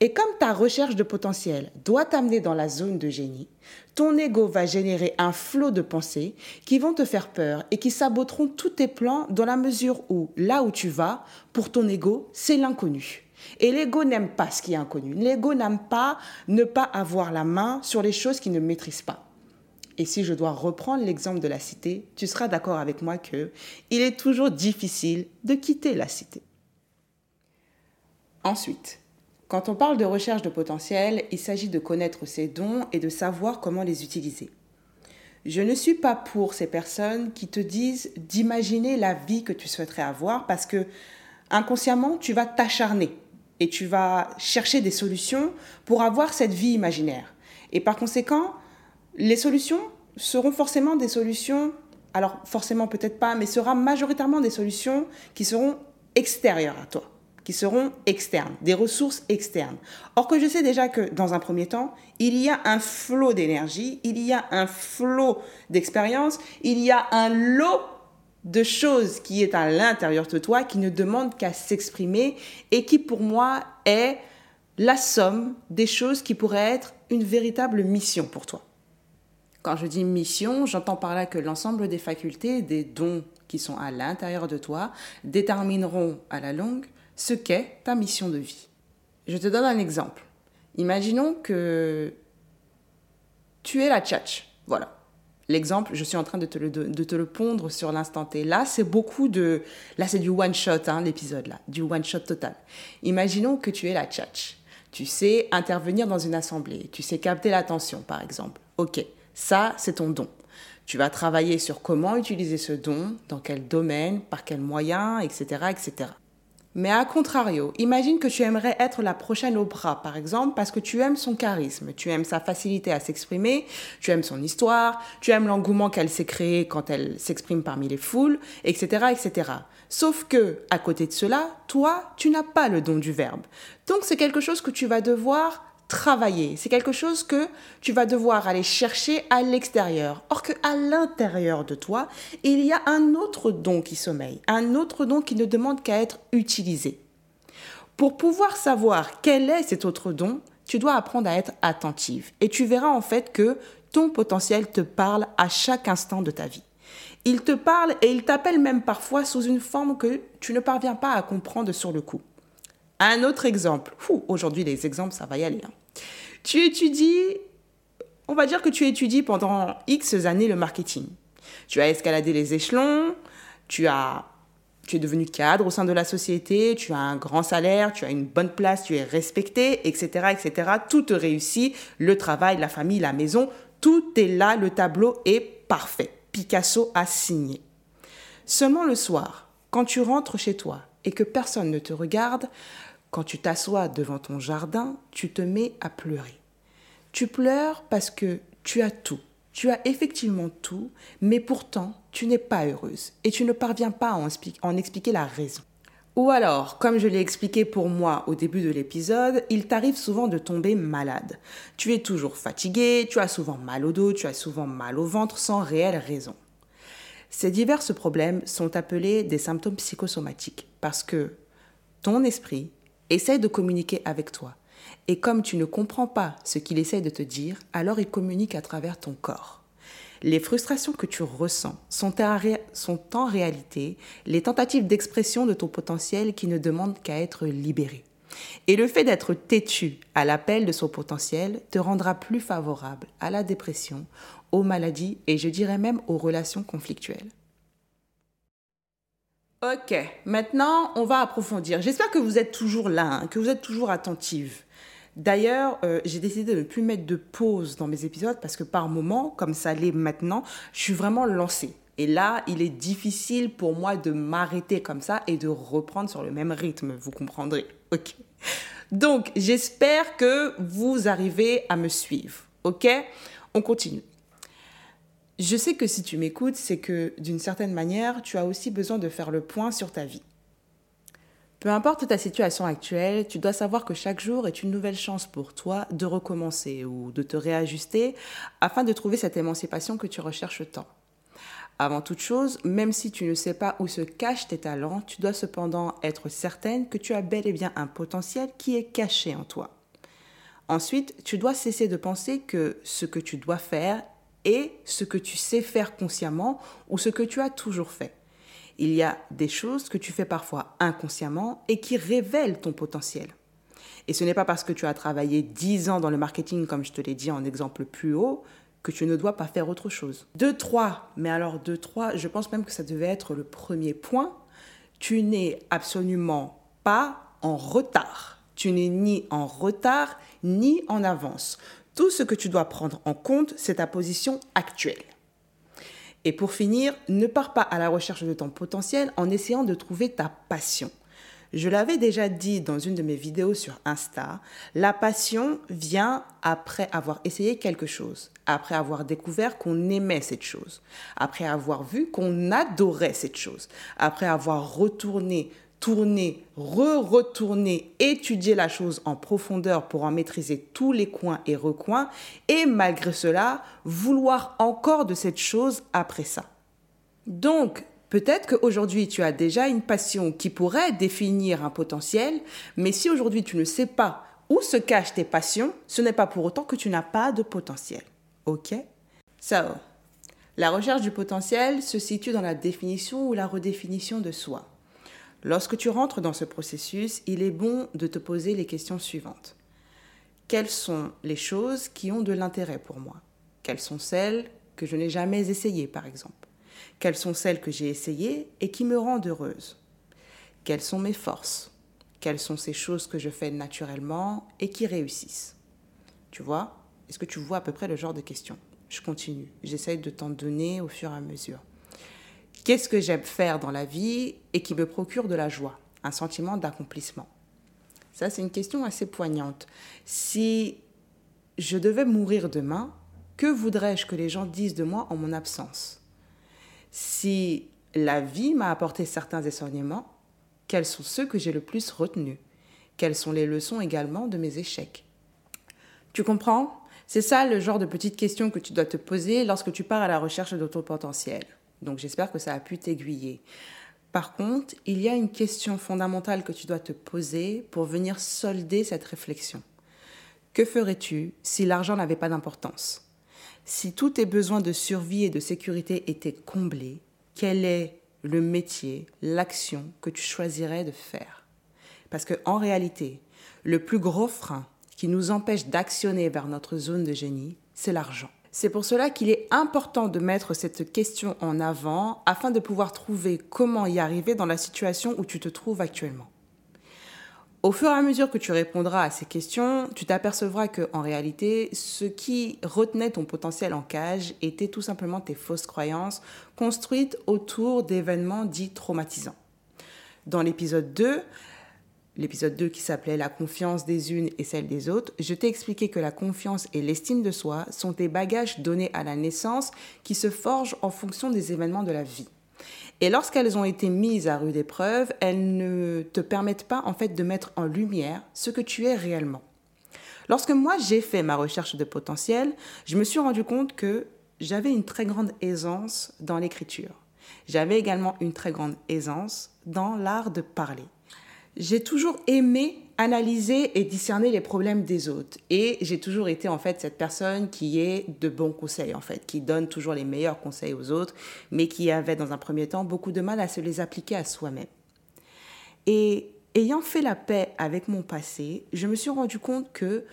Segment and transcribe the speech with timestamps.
[0.00, 3.48] Et comme ta recherche de potentiel doit t'amener dans la zone de génie,
[3.94, 7.90] ton ego va générer un flot de pensées qui vont te faire peur et qui
[7.90, 12.28] saboteront tous tes plans dans la mesure où là où tu vas, pour ton ego,
[12.32, 13.24] c'est l'inconnu.
[13.60, 15.14] Et l'ego n'aime pas ce qui est inconnu.
[15.14, 19.24] L'ego n'aime pas ne pas avoir la main sur les choses qu'il ne maîtrise pas.
[19.96, 23.52] Et si je dois reprendre l'exemple de la cité, tu seras d'accord avec moi que
[23.90, 26.42] il est toujours difficile de quitter la cité.
[28.44, 29.00] Ensuite,
[29.48, 33.08] quand on parle de recherche de potentiel, il s'agit de connaître ses dons et de
[33.08, 34.50] savoir comment les utiliser.
[35.46, 39.66] Je ne suis pas pour ces personnes qui te disent d'imaginer la vie que tu
[39.66, 40.86] souhaiterais avoir parce que
[41.50, 43.16] inconsciemment, tu vas t'acharner
[43.60, 45.52] et tu vas chercher des solutions
[45.86, 47.34] pour avoir cette vie imaginaire.
[47.72, 48.52] Et par conséquent,
[49.16, 49.80] les solutions
[50.18, 51.72] seront forcément des solutions,
[52.12, 55.76] alors forcément peut-être pas, mais sera majoritairement des solutions qui seront
[56.14, 57.13] extérieures à toi
[57.44, 59.76] qui seront externes, des ressources externes.
[60.16, 63.34] Or que je sais déjà que dans un premier temps, il y a un flot
[63.34, 65.38] d'énergie, il y a un flot
[65.70, 67.80] d'expérience, il y a un lot
[68.44, 72.36] de choses qui est à l'intérieur de toi, qui ne demande qu'à s'exprimer
[72.70, 74.18] et qui pour moi est
[74.76, 78.62] la somme des choses qui pourraient être une véritable mission pour toi.
[79.62, 83.78] Quand je dis mission, j'entends par là que l'ensemble des facultés, des dons qui sont
[83.78, 86.86] à l'intérieur de toi, détermineront à la longue
[87.16, 88.68] ce qu'est ta mission de vie.
[89.26, 90.24] Je te donne un exemple.
[90.76, 92.12] Imaginons que
[93.62, 94.48] tu es la tchatch.
[94.66, 94.96] Voilà.
[95.48, 98.44] L'exemple, je suis en train de te le, de te le pondre sur l'instant T.
[98.44, 99.62] Là, c'est beaucoup de...
[99.98, 101.60] Là, c'est du one-shot, hein, l'épisode, là.
[101.68, 102.54] Du one-shot total.
[103.02, 104.56] Imaginons que tu es la tchatch.
[104.90, 106.88] Tu sais intervenir dans une assemblée.
[106.92, 108.60] Tu sais capter l'attention, par exemple.
[108.78, 109.04] OK,
[109.34, 110.28] ça, c'est ton don.
[110.86, 115.66] Tu vas travailler sur comment utiliser ce don, dans quel domaine, par quels moyens, etc.,
[115.70, 116.10] etc.
[116.74, 120.80] Mais à contrario, imagine que tu aimerais être la prochaine Oprah, par exemple, parce que
[120.80, 123.66] tu aimes son charisme, tu aimes sa facilité à s'exprimer,
[124.00, 127.96] tu aimes son histoire, tu aimes l'engouement qu'elle s'est créé quand elle s'exprime parmi les
[127.96, 129.50] foules, etc., etc.
[129.88, 133.42] Sauf que, à côté de cela, toi, tu n'as pas le don du verbe.
[133.86, 135.62] Donc c'est quelque chose que tu vas devoir
[135.94, 136.56] travailler.
[136.56, 137.46] C'est quelque chose que
[137.80, 140.24] tu vas devoir aller chercher à l'extérieur.
[140.28, 142.08] Or que à l'intérieur de toi,
[142.42, 146.02] il y a un autre don qui sommeille, un autre don qui ne demande qu'à
[146.02, 146.98] être utilisé.
[147.96, 152.48] Pour pouvoir savoir quel est cet autre don, tu dois apprendre à être attentive et
[152.48, 153.56] tu verras en fait que
[153.92, 156.64] ton potentiel te parle à chaque instant de ta vie.
[157.24, 160.96] Il te parle et il t'appelle même parfois sous une forme que tu ne parviens
[160.96, 162.20] pas à comprendre sur le coup.
[162.98, 163.94] Un autre exemple.
[164.26, 165.60] Aujourd'hui, les exemples, ça va y aller.
[165.64, 165.70] Hein.
[166.44, 167.38] Tu étudies,
[168.28, 171.06] on va dire que tu étudies pendant X années le marketing.
[171.66, 173.16] Tu as escaladé les échelons,
[173.66, 174.26] tu as
[174.86, 178.04] tu es devenu cadre au sein de la société, tu as un grand salaire, tu
[178.04, 180.72] as une bonne place, tu es respecté, etc., etc.
[180.90, 183.48] Tout te réussit, le travail, la famille, la maison,
[183.80, 186.10] tout est là, le tableau est parfait.
[186.32, 187.62] Picasso a signé.
[188.44, 192.48] Seulement le soir, quand tu rentres chez toi et que personne ne te regarde,
[193.14, 196.36] quand tu t'assois devant ton jardin, tu te mets à pleurer.
[197.12, 199.20] Tu pleures parce que tu as tout.
[199.52, 204.10] Tu as effectivement tout, mais pourtant, tu n'es pas heureuse et tu ne parviens pas
[204.10, 204.28] à
[204.62, 205.62] en, expliquer la raison.
[206.16, 210.26] Ou alors, comme je l'ai expliqué pour moi au début de l'épisode, il t'arrive souvent
[210.26, 211.38] de tomber malade.
[211.76, 215.06] Tu es toujours fatigué, tu as souvent mal au dos, tu as souvent mal au
[215.06, 216.34] ventre sans réelle raison.
[217.30, 221.36] Ces divers problèmes sont appelés des symptômes psychosomatiques parce que
[222.02, 222.72] ton esprit,
[223.14, 224.54] essaye de communiquer avec toi.
[225.08, 228.54] Et comme tu ne comprends pas ce qu'il essaie de te dire, alors il communique
[228.54, 229.62] à travers ton corps.
[230.22, 232.14] Les frustrations que tu ressens sont,
[232.72, 238.04] sont en réalité les tentatives d'expression de ton potentiel qui ne demandent qu'à être libérées.
[238.66, 243.30] Et le fait d'être têtu à l'appel de son potentiel te rendra plus favorable à
[243.30, 244.06] la dépression,
[244.50, 247.28] aux maladies et je dirais même aux relations conflictuelles.
[249.72, 249.94] Ok,
[250.26, 251.80] maintenant on va approfondir.
[251.80, 254.62] J'espère que vous êtes toujours là, hein, que vous êtes toujours attentive.
[255.16, 258.64] D'ailleurs, euh, j'ai décidé de ne plus mettre de pause dans mes épisodes parce que
[258.64, 260.42] par moment, comme ça l'est maintenant,
[260.74, 261.74] je suis vraiment lancée.
[261.96, 266.22] Et là, il est difficile pour moi de m'arrêter comme ça et de reprendre sur
[266.22, 267.66] le même rythme, vous comprendrez.
[267.90, 268.16] Ok.
[268.92, 272.42] Donc, j'espère que vous arrivez à me suivre.
[272.64, 272.86] Ok?
[273.54, 274.02] On continue.
[275.38, 278.98] Je sais que si tu m'écoutes, c'est que d'une certaine manière, tu as aussi besoin
[278.98, 280.22] de faire le point sur ta vie.
[281.58, 285.26] Peu importe ta situation actuelle, tu dois savoir que chaque jour est une nouvelle chance
[285.26, 288.14] pour toi de recommencer ou de te réajuster
[288.60, 290.86] afin de trouver cette émancipation que tu recherches tant.
[291.78, 295.20] Avant toute chose, même si tu ne sais pas où se cachent tes talents, tu
[295.20, 299.34] dois cependant être certaine que tu as bel et bien un potentiel qui est caché
[299.34, 299.70] en toi.
[300.68, 304.02] Ensuite, tu dois cesser de penser que ce que tu dois faire
[304.44, 308.14] et ce que tu sais faire consciemment ou ce que tu as toujours fait.
[308.78, 313.28] Il y a des choses que tu fais parfois inconsciemment et qui révèlent ton potentiel.
[314.08, 316.84] Et ce n'est pas parce que tu as travaillé 10 ans dans le marketing, comme
[316.84, 318.42] je te l'ai dit en exemple plus haut,
[318.82, 320.26] que tu ne dois pas faire autre chose.
[320.34, 323.94] Deux, trois, mais alors deux, trois, je pense même que ça devait être le premier
[323.94, 324.36] point.
[324.98, 328.42] Tu n'es absolument pas en retard.
[328.56, 331.58] Tu n'es ni en retard ni en avance.
[331.94, 335.02] Tout ce que tu dois prendre en compte, c'est ta position actuelle.
[336.24, 339.74] Et pour finir, ne pars pas à la recherche de ton potentiel en essayant de
[339.74, 340.90] trouver ta passion.
[341.52, 344.40] Je l'avais déjà dit dans une de mes vidéos sur Insta,
[344.74, 350.82] la passion vient après avoir essayé quelque chose, après avoir découvert qu'on aimait cette chose,
[351.16, 355.52] après avoir vu qu'on adorait cette chose, après avoir retourné
[355.84, 362.08] tourner, re-retourner, étudier la chose en profondeur pour en maîtriser tous les coins et recoins,
[362.48, 366.46] et malgré cela, vouloir encore de cette chose après ça.
[367.26, 372.40] Donc, peut-être qu'aujourd'hui, tu as déjà une passion qui pourrait définir un potentiel,
[372.78, 376.26] mais si aujourd'hui tu ne sais pas où se cachent tes passions, ce n'est pas
[376.26, 378.04] pour autant que tu n'as pas de potentiel.
[378.46, 378.74] OK?
[379.38, 379.78] Ça,
[380.56, 384.66] la recherche du potentiel se situe dans la définition ou la redéfinition de soi.
[385.44, 389.56] Lorsque tu rentres dans ce processus, il est bon de te poser les questions suivantes.
[390.48, 393.20] Quelles sont les choses qui ont de l'intérêt pour moi?
[393.62, 396.48] Quelles sont celles que je n'ai jamais essayées, par exemple?
[396.98, 399.76] Quelles sont celles que j'ai essayées et qui me rendent heureuse?
[400.64, 401.70] Quelles sont mes forces?
[402.20, 405.56] Quelles sont ces choses que je fais naturellement et qui réussissent?
[406.30, 406.78] Tu vois?
[407.10, 408.56] Est-ce que tu vois à peu près le genre de questions?
[408.88, 409.52] Je continue.
[409.62, 411.60] J'essaye de t'en donner au fur et à mesure.
[412.64, 416.10] Qu'est-ce que j'aime faire dans la vie et qui me procure de la joie, un
[416.10, 417.28] sentiment d'accomplissement?
[418.14, 419.66] Ça, c'est une question assez poignante.
[420.06, 420.78] Si
[421.58, 422.94] je devais mourir demain,
[423.36, 426.00] que voudrais-je que les gens disent de moi en mon absence?
[426.90, 430.10] Si la vie m'a apporté certains enseignements,
[430.66, 432.38] quels sont ceux que j'ai le plus retenus?
[432.96, 435.04] Quelles sont les leçons également de mes échecs?
[436.14, 436.80] Tu comprends?
[437.06, 440.00] C'est ça le genre de petites questions que tu dois te poser lorsque tu pars
[440.00, 441.44] à la recherche de ton potentiel.
[441.84, 443.40] Donc j'espère que ça a pu t'aiguiller.
[444.10, 448.18] Par contre, il y a une question fondamentale que tu dois te poser pour venir
[448.20, 449.62] solder cette réflexion.
[450.52, 453.08] Que ferais-tu si l'argent n'avait pas d'importance?
[453.64, 457.00] Si tous tes besoins de survie et de sécurité étaient comblés,
[457.34, 461.44] quel est le métier, l'action que tu choisirais de faire?
[462.08, 463.20] Parce que en réalité,
[463.64, 464.66] le plus gros frein
[464.96, 468.30] qui nous empêche d'actionner vers notre zone de génie, c'est l'argent.
[468.56, 472.92] C'est pour cela qu'il est important de mettre cette question en avant afin de pouvoir
[472.92, 476.28] trouver comment y arriver dans la situation où tu te trouves actuellement.
[477.64, 481.02] Au fur et à mesure que tu répondras à ces questions, tu t'apercevras que en
[481.02, 486.22] réalité, ce qui retenait ton potentiel en cage était tout simplement tes fausses croyances
[486.54, 489.34] construites autour d'événements dits traumatisants.
[490.28, 491.24] Dans l'épisode 2,
[492.16, 495.88] l'épisode 2 qui s'appelait La confiance des unes et celle des autres, je t'ai expliqué
[495.88, 499.70] que la confiance et l'estime de soi sont des bagages donnés à la naissance
[500.02, 502.28] qui se forgent en fonction des événements de la vie.
[503.00, 507.08] Et lorsqu'elles ont été mises à rude épreuve, elles ne te permettent pas en fait
[507.08, 509.42] de mettre en lumière ce que tu es réellement.
[510.28, 512.54] Lorsque moi j'ai fait ma recherche de potentiel,
[512.86, 514.06] je me suis rendu compte que
[514.40, 516.94] j'avais une très grande aisance dans l'écriture.
[517.48, 520.84] J'avais également une très grande aisance dans l'art de parler
[521.56, 525.38] j'ai toujours aimé analyser et discerner les problèmes des autres.
[525.50, 529.26] Et j'ai toujours été en fait cette personne qui est de bons conseils en fait,
[529.26, 531.14] qui donne toujours les meilleurs conseils aux autres,
[531.50, 534.24] mais qui avait dans un premier temps beaucoup de mal à se les appliquer à
[534.24, 534.66] soi-même.
[535.86, 540.04] Et ayant fait la paix avec mon passé, je me suis rendu compte que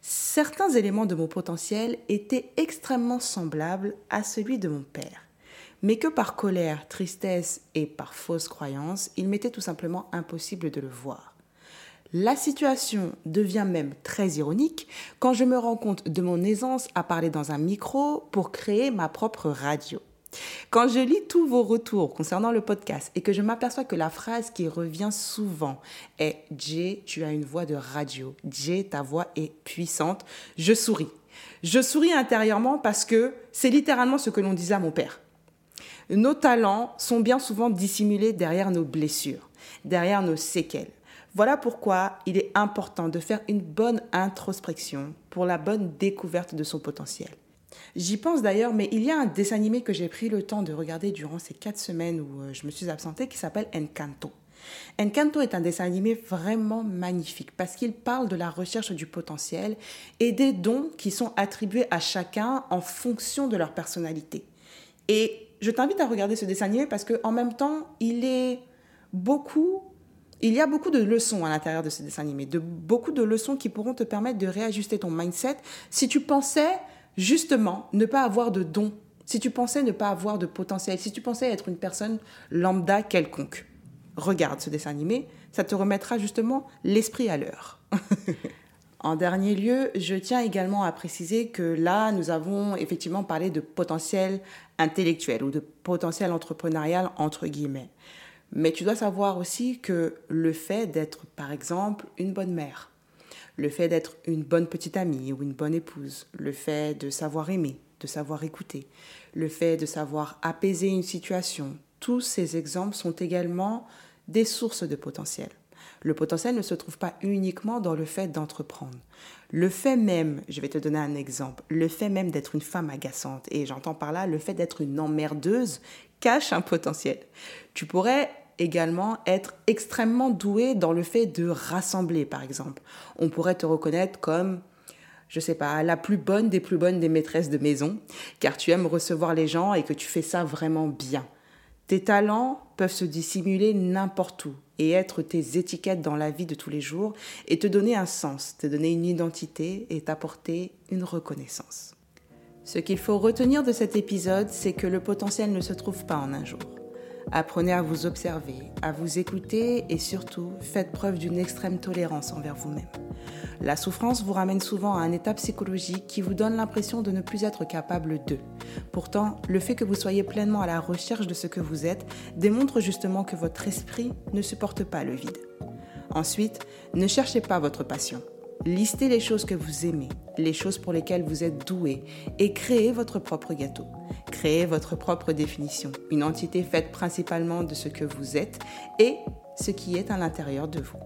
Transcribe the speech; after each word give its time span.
certains 0.00 0.70
éléments 0.70 1.06
de 1.06 1.14
mon 1.14 1.26
potentiel 1.26 1.98
étaient 2.08 2.50
extrêmement 2.56 3.20
semblables 3.20 3.94
à 4.08 4.22
celui 4.22 4.58
de 4.58 4.68
mon 4.68 4.82
père 4.82 5.25
mais 5.82 5.96
que 5.96 6.08
par 6.08 6.36
colère, 6.36 6.88
tristesse 6.88 7.62
et 7.74 7.86
par 7.86 8.14
fausse 8.14 8.48
croyance, 8.48 9.10
il 9.16 9.28
m'était 9.28 9.50
tout 9.50 9.60
simplement 9.60 10.08
impossible 10.12 10.70
de 10.70 10.80
le 10.80 10.88
voir. 10.88 11.36
La 12.12 12.36
situation 12.36 13.12
devient 13.26 13.66
même 13.68 13.92
très 14.02 14.28
ironique 14.30 14.88
quand 15.18 15.32
je 15.32 15.44
me 15.44 15.58
rends 15.58 15.76
compte 15.76 16.08
de 16.08 16.22
mon 16.22 16.42
aisance 16.42 16.88
à 16.94 17.02
parler 17.02 17.30
dans 17.30 17.50
un 17.50 17.58
micro 17.58 18.28
pour 18.30 18.52
créer 18.52 18.90
ma 18.90 19.08
propre 19.08 19.50
radio. 19.50 20.00
Quand 20.70 20.88
je 20.88 21.00
lis 21.00 21.22
tous 21.28 21.46
vos 21.46 21.62
retours 21.62 22.14
concernant 22.14 22.52
le 22.52 22.60
podcast 22.60 23.10
et 23.14 23.22
que 23.22 23.32
je 23.32 23.42
m'aperçois 23.42 23.84
que 23.84 23.96
la 23.96 24.10
phrase 24.10 24.50
qui 24.50 24.68
revient 24.68 25.10
souvent 25.10 25.80
est 26.18 26.44
Jay, 26.56 27.02
tu 27.06 27.24
as 27.24 27.32
une 27.32 27.44
voix 27.44 27.66
de 27.66 27.74
radio. 27.74 28.34
Jay, 28.48 28.84
ta 28.84 29.02
voix 29.02 29.28
est 29.36 29.52
puissante. 29.64 30.24
Je 30.58 30.74
souris. 30.74 31.08
Je 31.62 31.82
souris 31.82 32.12
intérieurement 32.12 32.78
parce 32.78 33.04
que 33.04 33.34
c'est 33.52 33.70
littéralement 33.70 34.18
ce 34.18 34.30
que 34.30 34.40
l'on 34.40 34.54
disait 34.54 34.74
à 34.74 34.78
mon 34.78 34.90
père. 34.90 35.20
Nos 36.08 36.34
talents 36.34 36.94
sont 36.98 37.20
bien 37.20 37.38
souvent 37.38 37.68
dissimulés 37.68 38.32
derrière 38.32 38.70
nos 38.70 38.84
blessures, 38.84 39.50
derrière 39.84 40.22
nos 40.22 40.36
séquelles. 40.36 40.90
Voilà 41.34 41.56
pourquoi 41.56 42.18
il 42.26 42.38
est 42.38 42.50
important 42.54 43.08
de 43.08 43.18
faire 43.18 43.40
une 43.48 43.60
bonne 43.60 44.00
introspection 44.12 45.12
pour 45.30 45.44
la 45.46 45.58
bonne 45.58 45.92
découverte 45.98 46.54
de 46.54 46.64
son 46.64 46.78
potentiel. 46.78 47.28
J'y 47.94 48.16
pense 48.16 48.40
d'ailleurs, 48.40 48.72
mais 48.72 48.88
il 48.92 49.02
y 49.02 49.10
a 49.10 49.18
un 49.18 49.26
dessin 49.26 49.56
animé 49.56 49.82
que 49.82 49.92
j'ai 49.92 50.08
pris 50.08 50.28
le 50.28 50.42
temps 50.42 50.62
de 50.62 50.72
regarder 50.72 51.10
durant 51.10 51.38
ces 51.38 51.54
quatre 51.54 51.78
semaines 51.78 52.20
où 52.20 52.40
euh, 52.40 52.52
je 52.52 52.64
me 52.66 52.70
suis 52.70 52.88
absentée 52.88 53.28
qui 53.28 53.36
s'appelle 53.36 53.66
Encanto. 53.74 54.30
Encanto 54.98 55.40
est 55.40 55.54
un 55.54 55.60
dessin 55.60 55.84
animé 55.84 56.14
vraiment 56.14 56.82
magnifique 56.82 57.50
parce 57.50 57.76
qu'il 57.76 57.92
parle 57.92 58.28
de 58.28 58.36
la 58.36 58.48
recherche 58.48 58.92
du 58.92 59.06
potentiel 59.06 59.76
et 60.20 60.32
des 60.32 60.52
dons 60.52 60.90
qui 60.96 61.10
sont 61.10 61.32
attribués 61.36 61.86
à 61.90 62.00
chacun 62.00 62.64
en 62.70 62.80
fonction 62.80 63.48
de 63.48 63.56
leur 63.56 63.74
personnalité. 63.74 64.44
Et 65.08 65.45
je 65.60 65.70
t'invite 65.70 66.00
à 66.00 66.06
regarder 66.06 66.36
ce 66.36 66.44
dessin 66.44 66.66
animé 66.66 66.86
parce 66.86 67.04
qu'en 67.04 67.32
même 67.32 67.54
temps, 67.54 67.86
il 68.00 68.24
est 68.24 68.60
beaucoup 69.12 69.82
il 70.42 70.52
y 70.52 70.60
a 70.60 70.66
beaucoup 70.66 70.90
de 70.90 71.02
leçons 71.02 71.44
à 71.44 71.48
l'intérieur 71.48 71.82
de 71.82 71.88
ce 71.88 72.02
dessin 72.02 72.22
animé, 72.22 72.44
de 72.44 72.58
beaucoup 72.58 73.10
de 73.10 73.22
leçons 73.22 73.56
qui 73.56 73.70
pourront 73.70 73.94
te 73.94 74.04
permettre 74.04 74.38
de 74.38 74.46
réajuster 74.46 74.98
ton 74.98 75.10
mindset 75.10 75.56
si 75.90 76.08
tu 76.08 76.20
pensais 76.20 76.78
justement 77.16 77.88
ne 77.94 78.04
pas 78.04 78.22
avoir 78.22 78.50
de 78.50 78.62
dons, 78.62 78.92
si 79.24 79.40
tu 79.40 79.50
pensais 79.50 79.82
ne 79.82 79.92
pas 79.92 80.10
avoir 80.10 80.38
de 80.38 80.44
potentiel, 80.44 80.98
si 80.98 81.10
tu 81.10 81.22
pensais 81.22 81.50
être 81.50 81.68
une 81.68 81.76
personne 81.76 82.18
lambda 82.50 83.02
quelconque. 83.02 83.64
Regarde 84.16 84.60
ce 84.60 84.68
dessin 84.68 84.90
animé, 84.90 85.26
ça 85.52 85.64
te 85.64 85.74
remettra 85.74 86.18
justement 86.18 86.66
l'esprit 86.84 87.30
à 87.30 87.38
l'heure. 87.38 87.80
En 89.00 89.14
dernier 89.14 89.54
lieu, 89.54 89.90
je 89.94 90.14
tiens 90.14 90.40
également 90.40 90.84
à 90.84 90.92
préciser 90.92 91.48
que 91.48 91.62
là, 91.62 92.12
nous 92.12 92.30
avons 92.30 92.76
effectivement 92.76 93.24
parlé 93.24 93.50
de 93.50 93.60
potentiel 93.60 94.40
intellectuel 94.78 95.42
ou 95.44 95.50
de 95.50 95.60
potentiel 95.60 96.32
entrepreneurial 96.32 97.10
entre 97.16 97.46
guillemets. 97.46 97.90
Mais 98.52 98.72
tu 98.72 98.84
dois 98.84 98.96
savoir 98.96 99.38
aussi 99.38 99.80
que 99.80 100.14
le 100.28 100.52
fait 100.52 100.86
d'être, 100.86 101.26
par 101.26 101.52
exemple, 101.52 102.06
une 102.16 102.32
bonne 102.32 102.54
mère, 102.54 102.90
le 103.56 103.68
fait 103.68 103.88
d'être 103.88 104.16
une 104.26 104.42
bonne 104.42 104.66
petite 104.66 104.96
amie 104.96 105.32
ou 105.32 105.42
une 105.42 105.52
bonne 105.52 105.74
épouse, 105.74 106.26
le 106.32 106.52
fait 106.52 106.94
de 106.94 107.10
savoir 107.10 107.50
aimer, 107.50 107.78
de 108.00 108.06
savoir 108.06 108.44
écouter, 108.44 108.86
le 109.34 109.48
fait 109.48 109.76
de 109.76 109.86
savoir 109.86 110.38
apaiser 110.42 110.88
une 110.88 111.02
situation, 111.02 111.76
tous 112.00 112.20
ces 112.20 112.56
exemples 112.56 112.94
sont 112.94 113.12
également 113.12 113.86
des 114.28 114.44
sources 114.44 114.84
de 114.84 114.96
potentiel. 114.96 115.48
Le 116.02 116.14
potentiel 116.14 116.54
ne 116.54 116.62
se 116.62 116.74
trouve 116.74 116.98
pas 116.98 117.14
uniquement 117.22 117.80
dans 117.80 117.94
le 117.94 118.04
fait 118.04 118.28
d'entreprendre. 118.28 118.98
Le 119.50 119.68
fait 119.68 119.96
même, 119.96 120.42
je 120.48 120.60
vais 120.60 120.68
te 120.68 120.78
donner 120.78 120.98
un 120.98 121.14
exemple, 121.14 121.62
le 121.68 121.88
fait 121.88 122.08
même 122.08 122.30
d'être 122.30 122.54
une 122.54 122.60
femme 122.60 122.90
agaçante, 122.90 123.46
et 123.50 123.64
j'entends 123.64 123.94
par 123.94 124.12
là 124.12 124.26
le 124.26 124.38
fait 124.38 124.54
d'être 124.54 124.80
une 124.80 124.98
emmerdeuse, 124.98 125.80
cache 126.20 126.52
un 126.52 126.60
potentiel. 126.60 127.18
Tu 127.74 127.86
pourrais 127.86 128.30
également 128.58 129.18
être 129.26 129.54
extrêmement 129.66 130.30
doué 130.30 130.74
dans 130.74 130.92
le 130.92 131.02
fait 131.02 131.26
de 131.26 131.48
rassembler, 131.48 132.24
par 132.24 132.42
exemple. 132.42 132.82
On 133.18 133.28
pourrait 133.28 133.54
te 133.54 133.66
reconnaître 133.66 134.18
comme, 134.18 134.60
je 135.28 135.40
sais 135.40 135.54
pas, 135.54 135.82
la 135.82 135.96
plus 135.96 136.16
bonne 136.16 136.48
des 136.48 136.60
plus 136.60 136.78
bonnes 136.78 137.00
des 137.00 137.08
maîtresses 137.08 137.50
de 137.50 137.58
maison, 137.58 137.98
car 138.40 138.56
tu 138.56 138.70
aimes 138.70 138.86
recevoir 138.86 139.34
les 139.34 139.46
gens 139.46 139.74
et 139.74 139.82
que 139.82 139.92
tu 139.92 140.06
fais 140.06 140.22
ça 140.22 140.44
vraiment 140.44 140.88
bien. 140.88 141.26
Tes 141.86 142.02
talents 142.02 142.62
peuvent 142.76 142.92
se 142.92 143.04
dissimuler 143.04 143.74
n'importe 143.74 144.46
où 144.46 144.54
et 144.78 144.90
être 144.90 145.22
tes 145.22 145.58
étiquettes 145.58 146.02
dans 146.02 146.16
la 146.16 146.30
vie 146.30 146.46
de 146.46 146.54
tous 146.54 146.70
les 146.70 146.80
jours 146.80 147.14
et 147.48 147.58
te 147.58 147.66
donner 147.66 147.96
un 147.96 148.06
sens, 148.06 148.56
te 148.58 148.66
donner 148.66 148.92
une 148.92 149.04
identité 149.04 149.86
et 149.90 150.00
t'apporter 150.00 150.72
une 150.90 151.04
reconnaissance. 151.04 151.94
Ce 152.64 152.78
qu'il 152.78 152.98
faut 152.98 153.18
retenir 153.18 153.62
de 153.62 153.72
cet 153.72 153.96
épisode, 153.96 154.48
c'est 154.50 154.72
que 154.72 154.86
le 154.86 155.00
potentiel 155.00 155.52
ne 155.52 155.60
se 155.60 155.72
trouve 155.72 156.04
pas 156.04 156.16
en 156.16 156.32
un 156.32 156.44
jour. 156.44 156.58
Apprenez 157.32 157.72
à 157.72 157.82
vous 157.82 158.06
observer, 158.06 158.70
à 158.82 158.92
vous 158.92 159.18
écouter 159.18 159.84
et 159.88 159.98
surtout 159.98 160.52
faites 160.60 160.92
preuve 160.92 161.18
d'une 161.18 161.38
extrême 161.38 161.78
tolérance 161.78 162.32
envers 162.32 162.54
vous-même. 162.54 162.86
La 163.60 163.76
souffrance 163.76 164.22
vous 164.22 164.32
ramène 164.32 164.60
souvent 164.60 164.94
à 164.94 165.00
un 165.00 165.12
état 165.12 165.34
psychologique 165.34 166.06
qui 166.06 166.20
vous 166.20 166.34
donne 166.34 166.56
l'impression 166.56 167.02
de 167.02 167.10
ne 167.10 167.20
plus 167.20 167.44
être 167.44 167.66
capable 167.66 168.24
d'eux. 168.24 168.38
Pourtant, 168.92 169.36
le 169.48 169.60
fait 169.60 169.74
que 169.74 169.84
vous 169.84 169.94
soyez 169.94 170.22
pleinement 170.22 170.60
à 170.60 170.66
la 170.66 170.78
recherche 170.78 171.26
de 171.26 171.34
ce 171.34 171.46
que 171.46 171.60
vous 171.60 171.86
êtes 171.86 172.06
démontre 172.36 172.80
justement 172.80 173.24
que 173.24 173.36
votre 173.36 173.66
esprit 173.66 174.12
ne 174.32 174.42
supporte 174.42 174.84
pas 174.84 175.04
le 175.04 175.14
vide. 175.14 175.38
Ensuite, 176.10 176.60
ne 176.94 177.06
cherchez 177.06 177.40
pas 177.40 177.58
votre 177.58 177.82
passion. 177.82 178.22
Listez 178.64 179.08
les 179.08 179.20
choses 179.20 179.44
que 179.44 179.54
vous 179.54 179.86
aimez, 179.86 180.08
les 180.38 180.52
choses 180.52 180.78
pour 180.78 180.92
lesquelles 180.92 181.22
vous 181.22 181.44
êtes 181.44 181.66
doué 181.66 182.02
et 182.38 182.52
créez 182.52 182.90
votre 182.90 183.18
propre 183.18 183.54
gâteau. 183.54 183.86
Créez 184.32 184.66
votre 184.66 184.96
propre 184.96 185.32
définition, 185.32 185.92
une 186.10 186.22
entité 186.22 186.62
faite 186.62 186.90
principalement 186.90 187.62
de 187.62 187.74
ce 187.74 187.88
que 187.88 188.04
vous 188.04 188.36
êtes 188.36 188.58
et 188.98 189.16
ce 189.56 189.70
qui 189.70 189.96
est 189.96 190.10
à 190.10 190.18
l'intérieur 190.18 190.68
de 190.68 190.80
vous. 190.80 190.98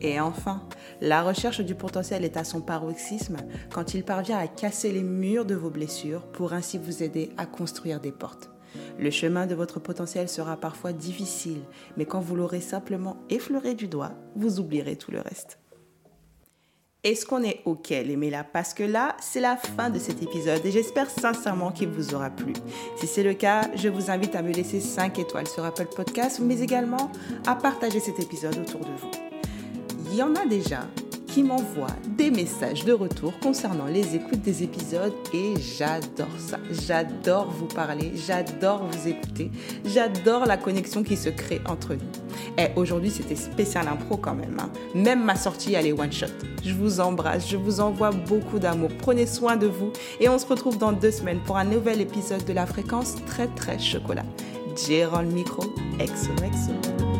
Et 0.00 0.18
enfin, 0.18 0.62
la 1.00 1.22
recherche 1.22 1.60
du 1.60 1.74
potentiel 1.74 2.24
est 2.24 2.36
à 2.36 2.44
son 2.44 2.60
paroxysme 2.60 3.36
quand 3.70 3.94
il 3.94 4.04
parvient 4.04 4.38
à 4.38 4.48
casser 4.48 4.92
les 4.92 5.02
murs 5.02 5.44
de 5.44 5.54
vos 5.54 5.70
blessures 5.70 6.26
pour 6.32 6.52
ainsi 6.52 6.78
vous 6.78 7.02
aider 7.02 7.30
à 7.36 7.46
construire 7.46 8.00
des 8.00 8.12
portes. 8.12 8.50
Le 8.98 9.10
chemin 9.10 9.46
de 9.46 9.54
votre 9.54 9.80
potentiel 9.80 10.28
sera 10.28 10.56
parfois 10.56 10.92
difficile, 10.92 11.60
mais 11.96 12.06
quand 12.06 12.20
vous 12.20 12.36
l'aurez 12.36 12.60
simplement 12.60 13.16
effleuré 13.28 13.74
du 13.74 13.88
doigt, 13.88 14.12
vous 14.36 14.60
oublierez 14.60 14.96
tout 14.96 15.10
le 15.10 15.20
reste. 15.20 15.59
Est-ce 17.02 17.24
qu'on 17.24 17.42
est 17.42 17.62
OK, 17.64 17.88
les 17.88 18.16
mélas 18.16 18.44
Parce 18.44 18.74
que 18.74 18.82
là, 18.82 19.16
c'est 19.22 19.40
la 19.40 19.56
fin 19.56 19.88
de 19.88 19.98
cet 19.98 20.22
épisode 20.22 20.64
et 20.66 20.70
j'espère 20.70 21.08
sincèrement 21.08 21.72
qu'il 21.72 21.88
vous 21.88 22.14
aura 22.14 22.28
plu. 22.28 22.52
Si 22.98 23.06
c'est 23.06 23.22
le 23.22 23.32
cas, 23.32 23.62
je 23.74 23.88
vous 23.88 24.10
invite 24.10 24.34
à 24.34 24.42
me 24.42 24.52
laisser 24.52 24.80
5 24.80 25.18
étoiles 25.18 25.48
sur 25.48 25.64
Apple 25.64 25.88
Podcast, 25.96 26.40
mais 26.42 26.60
également 26.60 27.10
à 27.46 27.54
partager 27.54 28.00
cet 28.00 28.20
épisode 28.20 28.58
autour 28.58 28.80
de 28.80 28.92
vous. 28.98 29.10
Il 30.10 30.16
y 30.16 30.22
en 30.22 30.34
a 30.34 30.44
déjà 30.44 30.80
qui 31.30 31.42
m'envoie 31.44 31.94
des 32.18 32.30
messages 32.30 32.84
de 32.84 32.92
retour 32.92 33.32
concernant 33.40 33.86
les 33.86 34.16
écoutes 34.16 34.42
des 34.42 34.64
épisodes 34.64 35.12
et 35.32 35.54
j'adore 35.58 36.26
ça. 36.38 36.58
J'adore 36.70 37.50
vous 37.50 37.66
parler, 37.66 38.12
j'adore 38.16 38.84
vous 38.84 39.08
écouter, 39.08 39.50
j'adore 39.84 40.44
la 40.44 40.56
connexion 40.56 41.02
qui 41.04 41.16
se 41.16 41.28
crée 41.28 41.60
entre 41.66 41.94
nous. 41.94 42.00
Et 42.58 42.68
aujourd'hui, 42.74 43.10
c'était 43.10 43.36
spécial 43.36 43.86
impro 43.86 44.16
quand 44.16 44.34
même. 44.34 44.56
Hein. 44.58 44.70
Même 44.94 45.24
ma 45.24 45.36
sortie, 45.36 45.74
elle 45.74 45.86
est 45.86 45.92
one 45.92 46.12
shot. 46.12 46.26
Je 46.64 46.74
vous 46.74 46.98
embrasse, 46.98 47.48
je 47.48 47.56
vous 47.56 47.80
envoie 47.80 48.10
beaucoup 48.10 48.58
d'amour. 48.58 48.90
Prenez 48.98 49.26
soin 49.26 49.56
de 49.56 49.66
vous 49.66 49.92
et 50.18 50.28
on 50.28 50.38
se 50.38 50.46
retrouve 50.46 50.78
dans 50.78 50.92
deux 50.92 51.12
semaines 51.12 51.40
pour 51.46 51.56
un 51.56 51.64
nouvel 51.64 52.00
épisode 52.00 52.44
de 52.44 52.52
la 52.52 52.66
fréquence 52.66 53.14
très 53.26 53.46
très 53.46 53.78
chocolat. 53.78 54.24
Jérôme 54.76 55.26
Micro, 55.26 55.62
exo 56.00 56.30
exo. 56.44 57.19